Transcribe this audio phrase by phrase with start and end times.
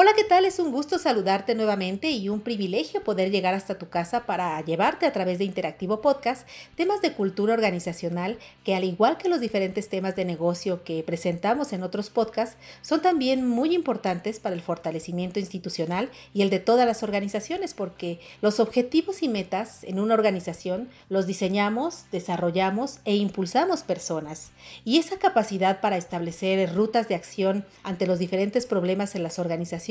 [0.00, 0.44] Hola, ¿qué tal?
[0.44, 5.06] Es un gusto saludarte nuevamente y un privilegio poder llegar hasta tu casa para llevarte
[5.06, 6.46] a través de Interactivo Podcast
[6.76, 11.72] temas de cultura organizacional que al igual que los diferentes temas de negocio que presentamos
[11.72, 16.86] en otros podcasts, son también muy importantes para el fortalecimiento institucional y el de todas
[16.86, 23.82] las organizaciones porque los objetivos y metas en una organización los diseñamos, desarrollamos e impulsamos
[23.82, 24.52] personas.
[24.84, 29.87] Y esa capacidad para establecer rutas de acción ante los diferentes problemas en las organizaciones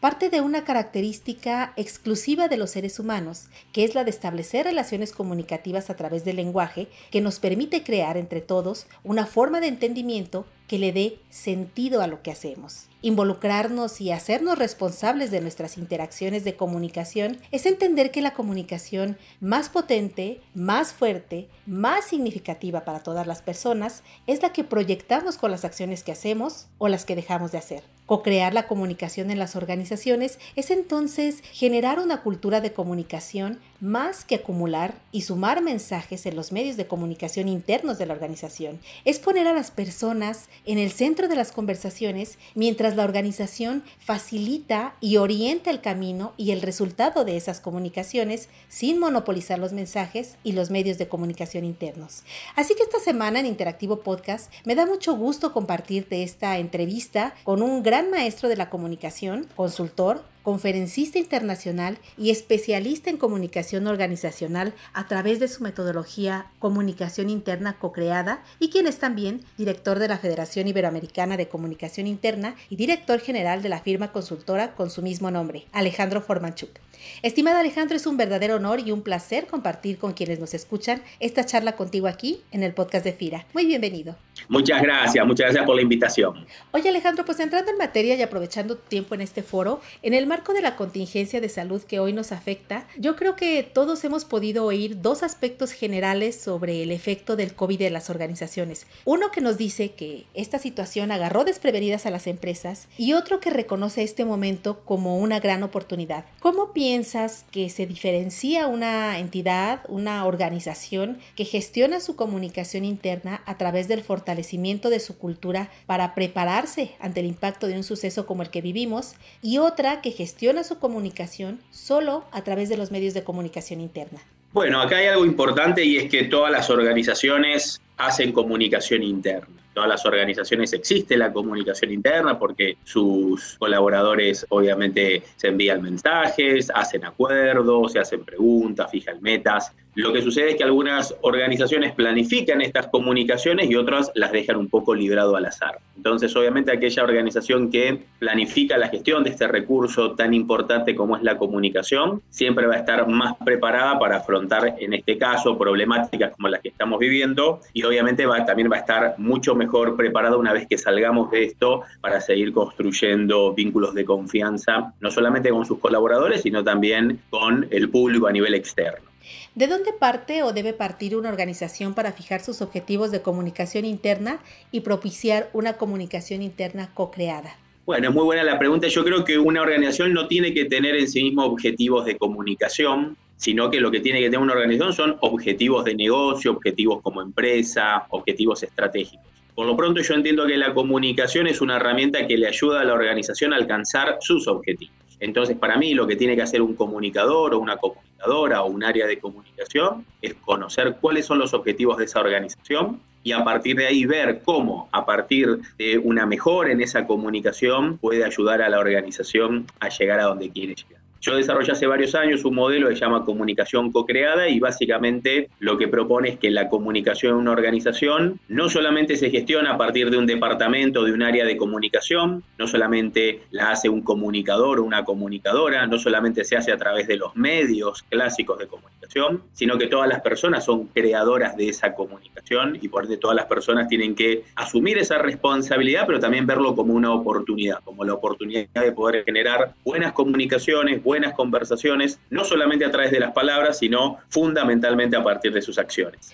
[0.00, 5.12] parte de una característica exclusiva de los seres humanos, que es la de establecer relaciones
[5.12, 10.46] comunicativas a través del lenguaje que nos permite crear entre todos una forma de entendimiento
[10.66, 12.86] que le dé sentido a lo que hacemos.
[13.02, 19.68] Involucrarnos y hacernos responsables de nuestras interacciones de comunicación es entender que la comunicación más
[19.68, 25.64] potente, más fuerte, más significativa para todas las personas es la que proyectamos con las
[25.64, 27.82] acciones que hacemos o las que dejamos de hacer.
[28.10, 34.36] Co-crear la comunicación en las organizaciones es entonces generar una cultura de comunicación más que
[34.36, 38.80] acumular y sumar mensajes en los medios de comunicación internos de la organización.
[39.04, 44.94] Es poner a las personas en el centro de las conversaciones mientras la organización facilita
[45.00, 50.52] y orienta el camino y el resultado de esas comunicaciones sin monopolizar los mensajes y
[50.52, 52.22] los medios de comunicación internos.
[52.56, 57.62] Así que esta semana en Interactivo Podcast me da mucho gusto compartirte esta entrevista con
[57.62, 65.06] un gran maestro de la comunicación, consultor, conferencista internacional y especialista en comunicación organizacional a
[65.06, 70.68] través de su metodología Comunicación Interna co-creada y quien es también director de la Federación
[70.68, 75.66] Iberoamericana de Comunicación Interna y director general de la firma consultora con su mismo nombre,
[75.72, 76.70] Alejandro Formanchuk.
[77.22, 81.46] Estimado Alejandro, es un verdadero honor y un placer compartir con quienes nos escuchan esta
[81.46, 83.46] charla contigo aquí en el podcast de FIRA.
[83.54, 84.16] Muy bienvenido.
[84.48, 86.46] Muchas gracias, muchas gracias por la invitación.
[86.72, 90.26] Oye Alejandro, pues entrando en materia y aprovechando tu tiempo en este foro, en el
[90.26, 94.24] marco de la contingencia de salud que hoy nos afecta, yo creo que todos hemos
[94.24, 98.86] podido oír dos aspectos generales sobre el efecto del COVID en las organizaciones.
[99.04, 103.50] Uno que nos dice que esta situación agarró desprevenidas a las empresas y otro que
[103.50, 106.24] reconoce este momento como una gran oportunidad.
[106.40, 113.58] ¿Cómo piensas que se diferencia una entidad, una organización que gestiona su comunicación interna a
[113.58, 118.42] través del fortalecimiento de su cultura para prepararse ante el impacto de un suceso como
[118.42, 123.14] el que vivimos y otra que gestiona su comunicación solo a través de los medios
[123.14, 124.20] de comunicación interna?
[124.52, 129.88] Bueno, acá hay algo importante y es que todas las organizaciones hacen comunicación interna todas
[129.88, 137.92] las organizaciones existe la comunicación interna porque sus colaboradores obviamente se envían mensajes, hacen acuerdos,
[137.92, 139.72] se hacen preguntas, fijan metas.
[139.96, 144.68] Lo que sucede es que algunas organizaciones planifican estas comunicaciones y otras las dejan un
[144.68, 145.80] poco librado al azar.
[145.96, 151.24] Entonces, obviamente, aquella organización que planifica la gestión de este recurso tan importante como es
[151.24, 156.48] la comunicación, siempre va a estar más preparada para afrontar, en este caso, problemáticas como
[156.48, 160.52] las que estamos viviendo y obviamente va, también va a estar mucho mejor preparada una
[160.52, 165.80] vez que salgamos de esto para seguir construyendo vínculos de confianza, no solamente con sus
[165.80, 169.09] colaboradores, sino también con el público a nivel externo.
[169.54, 174.40] ¿De dónde parte o debe partir una organización para fijar sus objetivos de comunicación interna
[174.72, 177.56] y propiciar una comunicación interna co-creada?
[177.86, 178.86] Bueno, es muy buena la pregunta.
[178.88, 183.16] Yo creo que una organización no tiene que tener en sí mismo objetivos de comunicación,
[183.36, 187.22] sino que lo que tiene que tener una organización son objetivos de negocio, objetivos como
[187.22, 189.26] empresa, objetivos estratégicos.
[189.54, 192.84] Por lo pronto yo entiendo que la comunicación es una herramienta que le ayuda a
[192.84, 194.94] la organización a alcanzar sus objetivos.
[195.20, 198.82] Entonces, para mí lo que tiene que hacer un comunicador o una comunicadora o un
[198.82, 203.76] área de comunicación es conocer cuáles son los objetivos de esa organización y a partir
[203.76, 208.70] de ahí ver cómo, a partir de una mejora en esa comunicación, puede ayudar a
[208.70, 210.99] la organización a llegar a donde quiere llegar.
[211.20, 215.76] Yo desarrollé hace varios años un modelo que se llama comunicación co-creada y básicamente lo
[215.76, 220.10] que propone es que la comunicación en una organización no solamente se gestiona a partir
[220.10, 224.84] de un departamento, de un área de comunicación, no solamente la hace un comunicador o
[224.84, 229.76] una comunicadora, no solamente se hace a través de los medios clásicos de comunicación, sino
[229.76, 233.88] que todas las personas son creadoras de esa comunicación y por ende todas las personas
[233.88, 238.92] tienen que asumir esa responsabilidad, pero también verlo como una oportunidad, como la oportunidad de
[238.92, 245.16] poder generar buenas comunicaciones, buenas conversaciones, no solamente a través de las palabras, sino fundamentalmente
[245.16, 246.32] a partir de sus acciones.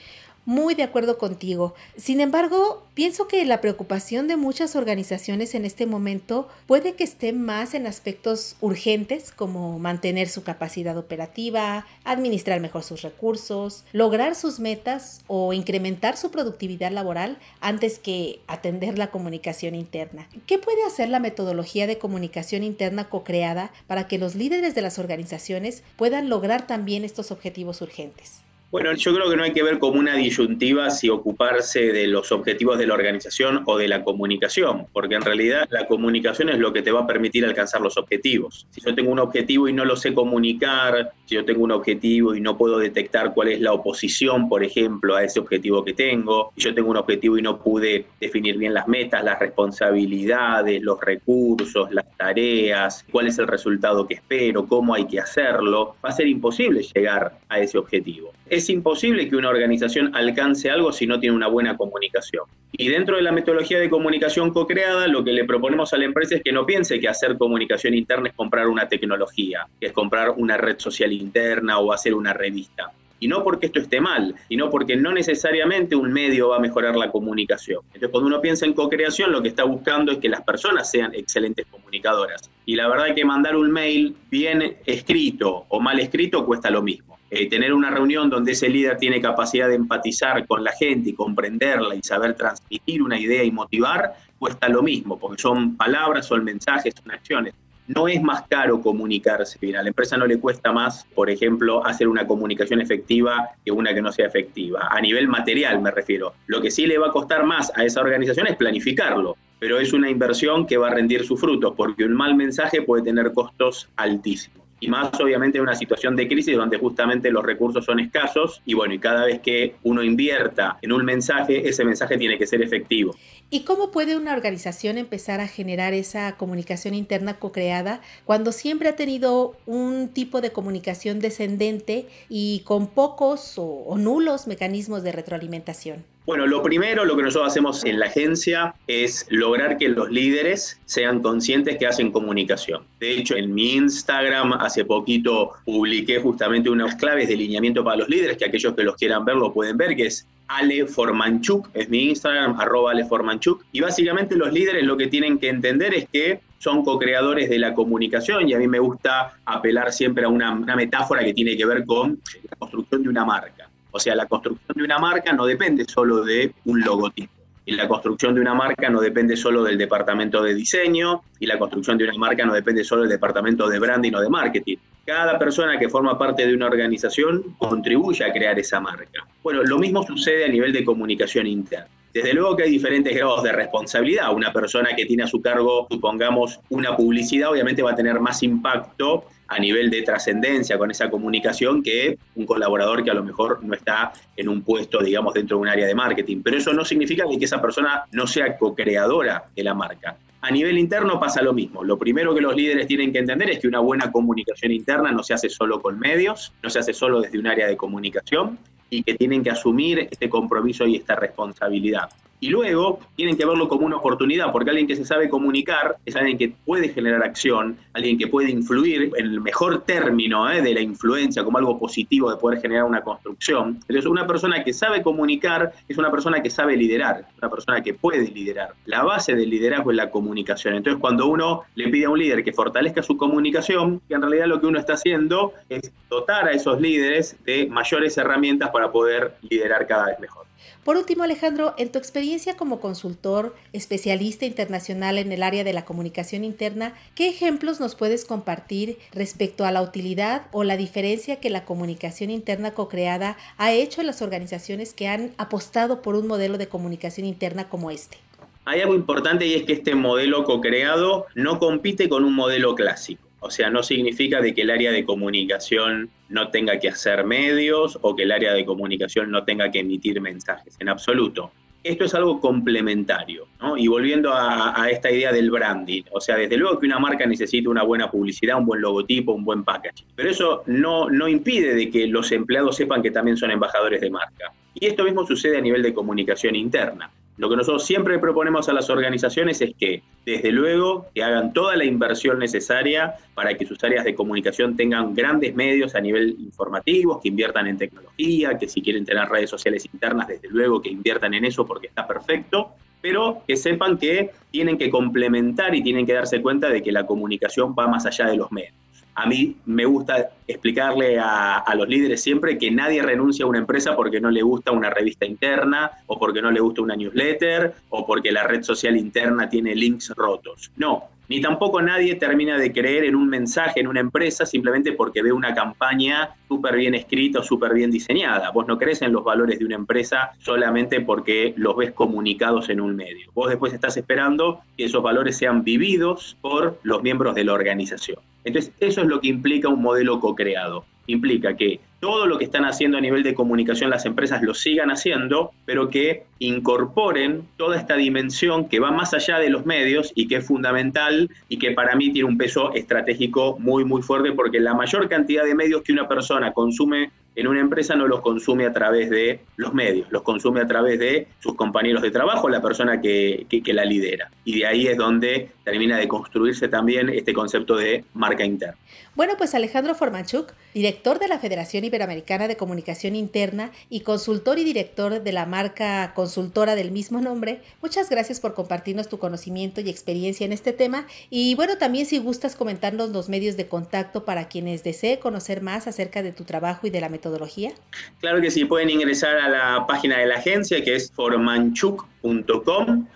[0.49, 1.75] Muy de acuerdo contigo.
[1.97, 7.33] Sin embargo, pienso que la preocupación de muchas organizaciones en este momento puede que esté
[7.33, 14.61] más en aspectos urgentes como mantener su capacidad operativa, administrar mejor sus recursos, lograr sus
[14.61, 20.29] metas o incrementar su productividad laboral antes que atender la comunicación interna.
[20.47, 25.01] ¿Qué puede hacer la metodología de comunicación interna co-creada para que los líderes de las
[25.01, 28.46] organizaciones puedan lograr también estos objetivos urgentes?
[28.69, 32.33] Bueno, yo creo que no hay que ver como una disyuntiva si ocuparse de los
[32.33, 36.73] objetivos de la organización o de la comunicación, porque en realidad la comunicación es lo
[36.73, 38.67] que te va a permitir alcanzar los objetivos.
[38.71, 42.35] Si yo tengo un objetivo y no lo sé comunicar, si yo tengo un objetivo
[42.35, 46.53] y no puedo detectar cuál es la oposición, por ejemplo, a ese objetivo que tengo,
[46.57, 51.01] si yo tengo un objetivo y no pude definir bien las metas, las responsabilidades, los
[51.01, 56.13] recursos, las tareas, cuál es el resultado que espero, cómo hay que hacerlo, va a
[56.13, 61.19] ser imposible llegar a ese objetivo es imposible que una organización alcance algo si no
[61.19, 62.45] tiene una buena comunicación.
[62.73, 66.37] Y dentro de la metodología de comunicación co-creada, lo que le proponemos a la empresa
[66.37, 70.57] es que no piense que hacer comunicación interna es comprar una tecnología, es comprar una
[70.57, 72.93] red social interna o hacer una revista.
[73.19, 76.97] Y no porque esto esté mal, sino porque no necesariamente un medio va a mejorar
[76.97, 77.81] la comunicación.
[77.87, 81.15] Entonces, cuando uno piensa en co-creación, lo que está buscando es que las personas sean
[81.15, 82.51] excelentes comunicadoras.
[82.67, 86.83] Y la verdad es que mandar un mail bien escrito o mal escrito cuesta lo
[86.83, 87.17] mismo.
[87.29, 91.13] Eh, tener una reunión donde ese líder tiene capacidad de empatizar con la gente y
[91.15, 96.45] comprenderla y saber transmitir una idea y motivar, cuesta lo mismo, porque son palabras, son
[96.45, 97.55] mensajes, son acciones.
[97.89, 99.59] No es más caro comunicarse.
[99.77, 103.95] a la empresa no le cuesta más, por ejemplo, hacer una comunicación efectiva que una
[103.95, 104.89] que no sea efectiva.
[104.91, 106.35] A nivel material me refiero.
[106.47, 109.95] Lo que sí le va a costar más a esa organización es planificarlo pero es
[109.95, 113.89] una inversión que va a rendir sus frutos, porque un mal mensaje puede tener costos
[113.97, 118.63] altísimos y más obviamente en una situación de crisis donde justamente los recursos son escasos
[118.65, 122.47] y bueno, y cada vez que uno invierta en un mensaje, ese mensaje tiene que
[122.47, 123.15] ser efectivo.
[123.49, 128.97] ¿Y cómo puede una organización empezar a generar esa comunicación interna co-creada cuando siempre ha
[128.97, 136.16] tenido un tipo de comunicación descendente y con pocos o nulos mecanismos de retroalimentación?
[136.27, 140.81] Bueno, lo primero, lo que nosotros hacemos en la agencia es lograr que los líderes
[140.85, 142.83] sean conscientes que hacen comunicación.
[142.99, 148.09] De hecho, en mi Instagram hace poquito publiqué justamente unas claves de lineamiento para los
[148.09, 151.89] líderes, que aquellos que los quieran ver lo pueden ver, que es Ale Formanchuk, es
[151.89, 153.65] mi Instagram, arroba Ale Formanchuk.
[153.71, 157.73] Y básicamente los líderes lo que tienen que entender es que son co-creadores de la
[157.73, 161.85] comunicación y a mí me gusta apelar siempre a una metáfora que tiene que ver
[161.85, 162.19] con
[162.51, 163.66] la construcción de una marca.
[163.97, 167.33] O sea, la construcción de una marca no depende solo de un logotipo.
[167.65, 171.59] Y la construcción de una marca no depende solo del departamento de diseño, y la
[171.59, 174.77] construcción de una marca no depende solo del departamento de branding o de marketing.
[175.07, 179.27] Cada persona que forma parte de una organización contribuye a crear esa marca.
[179.43, 181.89] Bueno, lo mismo sucede a nivel de comunicación interna.
[182.17, 184.35] Desde luego que hay diferentes grados de responsabilidad.
[184.35, 188.43] Una persona que tiene a su cargo, supongamos, una publicidad, obviamente va a tener más
[188.43, 193.63] impacto a nivel de trascendencia con esa comunicación que un colaborador que a lo mejor
[193.63, 196.41] no está en un puesto, digamos, dentro de un área de marketing.
[196.43, 200.17] Pero eso no significa que esa persona no sea co-creadora de la marca.
[200.41, 201.85] A nivel interno pasa lo mismo.
[201.85, 205.23] Lo primero que los líderes tienen que entender es que una buena comunicación interna no
[205.23, 208.59] se hace solo con medios, no se hace solo desde un área de comunicación
[208.91, 212.09] y que tienen que asumir este compromiso y esta responsabilidad.
[212.41, 216.17] Y luego tienen que verlo como una oportunidad, porque alguien que se sabe comunicar es
[216.17, 220.63] alguien que puede generar acción, alguien que puede influir en el mejor término ¿eh?
[220.63, 223.79] de la influencia, como algo positivo de poder generar una construcción.
[223.89, 227.95] Entonces, una persona que sabe comunicar es una persona que sabe liderar, una persona que
[227.95, 228.75] puede liderar.
[228.85, 230.75] La base del liderazgo es la comunicación.
[230.75, 234.47] Entonces, cuando uno le pide a un líder que fortalezca su comunicación, que en realidad
[234.47, 239.35] lo que uno está haciendo es dotar a esos líderes de mayores herramientas para poder
[239.49, 240.46] liderar cada vez mejor.
[240.85, 245.85] Por último, Alejandro, en tu experiencia como consultor, especialista internacional en el área de la
[245.85, 251.51] comunicación interna, ¿qué ejemplos nos puedes compartir respecto a la utilidad o la diferencia que
[251.51, 256.59] la comunicación interna co-creada ha hecho en las organizaciones que han apostado por un modelo
[256.59, 258.19] de comunicación interna como este?
[258.65, 263.26] Hay algo importante y es que este modelo co-creado no compite con un modelo clásico.
[263.47, 267.97] O sea, no significa de que el área de comunicación no tenga que hacer medios
[268.03, 271.53] o que el área de comunicación no tenga que emitir mensajes, en absoluto.
[271.85, 273.77] Esto es algo complementario, ¿no?
[273.77, 277.71] Y volviendo a, esta idea del branding, o sea, desde luego que una marca necesita
[277.71, 281.89] una buena publicidad, un buen logotipo, un buen packaging, pero eso no, no impide de
[281.89, 284.53] que los empleados sepan que también son embajadores de marca.
[284.75, 287.13] Y esto mismo sucede a nivel de comunicación interna.
[287.39, 291.77] Lo que nosotros siempre proponemos a las organizaciones es que, desde luego, que hagan toda
[291.77, 297.21] la inversión necesaria para que sus áreas de comunicación tengan grandes medios a nivel informativo,
[297.21, 301.35] que inviertan en tecnología, que si quieren tener redes sociales internas, desde luego que inviertan
[301.35, 302.71] en eso porque está perfecto,
[303.03, 307.07] pero que sepan que tienen que complementar y tienen que darse cuenta de que la
[307.07, 308.86] comunicación va más allá de los medios.
[309.19, 313.97] A mí me gusta explicarle a, los líderes siempre que nadie renuncia a una empresa
[313.97, 318.07] porque no le gusta una revista interna o porque no le gusta una newsletter o
[318.07, 320.71] porque la red social interna tiene links rotos.
[320.77, 325.23] No, ni tampoco nadie termina de creer en un mensaje en una empresa simplemente porque
[325.23, 328.51] ve una campaña súper bien escrita o súper bien diseñada.
[328.51, 332.81] Vos no crees en los valores de una empresa solamente porque los ves comunicados en
[332.81, 333.31] un medio.
[333.35, 338.19] Vos después estás esperando que esos valores sean vividos por los miembros de la organización.
[338.45, 340.85] Entonces, eso es lo que implica un modelo co-creado.
[341.07, 344.91] Implica que todo lo que están haciendo a nivel de comunicación las empresas lo sigan
[344.91, 350.29] haciendo, pero que incorporen toda esta dimensión que va más allá de los medios y
[350.29, 354.61] que es fundamental y que para mí tiene un peso estratégico muy, muy fuerte porque
[354.61, 358.65] la mayor cantidad de medios que una persona consume en una empresa no los consume
[358.65, 362.63] a través de los medios, los consume a través de sus compañeros de trabajo, la
[362.63, 364.31] persona que, la lidera.
[364.45, 368.77] Y de ahí es donde termina de construirse también este concepto de marca interna.
[369.17, 374.65] Bueno, pues Alejandro Formanchuk, director de la Federación Iberoamericana de Comunicación Interna y consultor y
[374.65, 379.91] director de la marca consultora del mismo nombre, muchas gracias por compartirnos tu conocimiento y
[379.91, 381.07] experiencia en este tema.
[381.31, 385.89] Y bueno, también si gustas comentarnos los medios de contacto para quienes deseen conocer más
[385.89, 387.73] acerca de tu trabajo y de la metodología
[388.21, 392.16] Claro que sí, pueden ingresar a la página de la agencia que es formanchuk.com.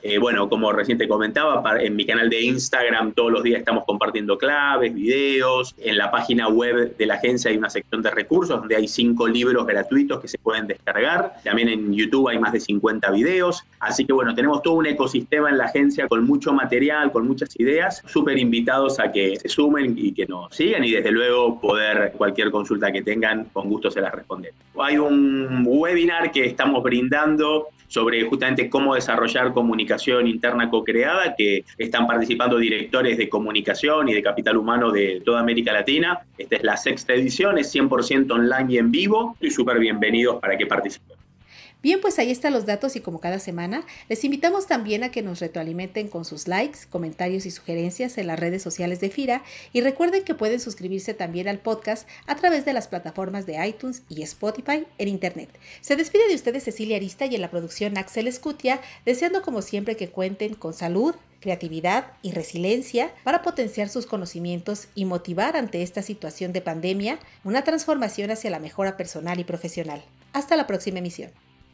[0.02, 3.84] Eh, bueno, como recién te comentaba, en mi canal de Instagram todos los días estamos
[3.84, 5.74] compartiendo claves, videos.
[5.78, 9.26] En la página web de la agencia hay una sección de recursos donde hay cinco
[9.26, 11.34] libros gratuitos que se pueden descargar.
[11.44, 13.64] También en YouTube hay más de 50 videos.
[13.80, 17.58] Así que bueno, tenemos todo un ecosistema en la agencia con mucho material, con muchas
[17.58, 18.02] ideas.
[18.06, 22.50] Súper invitados a que se sumen y que nos sigan y desde luego poder cualquier
[22.50, 24.52] consulta que tengan, con gusto se la responder.
[24.78, 32.06] Hay un webinar que estamos brindando sobre justamente cómo desarrollar comunicación interna co-creada, que están
[32.06, 36.20] participando directores de comunicación y de capital humano de toda América Latina.
[36.38, 40.56] Esta es la sexta edición, es 100% online y en vivo, y súper bienvenidos para
[40.56, 41.09] que participen.
[41.82, 45.22] Bien, pues ahí están los datos y como cada semana, les invitamos también a que
[45.22, 49.80] nos retroalimenten con sus likes, comentarios y sugerencias en las redes sociales de FIRA y
[49.80, 54.20] recuerden que pueden suscribirse también al podcast a través de las plataformas de iTunes y
[54.20, 55.48] Spotify en Internet.
[55.80, 59.96] Se despide de ustedes Cecilia Arista y en la producción Axel Escutia, deseando como siempre
[59.96, 66.02] que cuenten con salud, creatividad y resiliencia para potenciar sus conocimientos y motivar ante esta
[66.02, 70.04] situación de pandemia una transformación hacia la mejora personal y profesional.
[70.34, 71.30] Hasta la próxima emisión.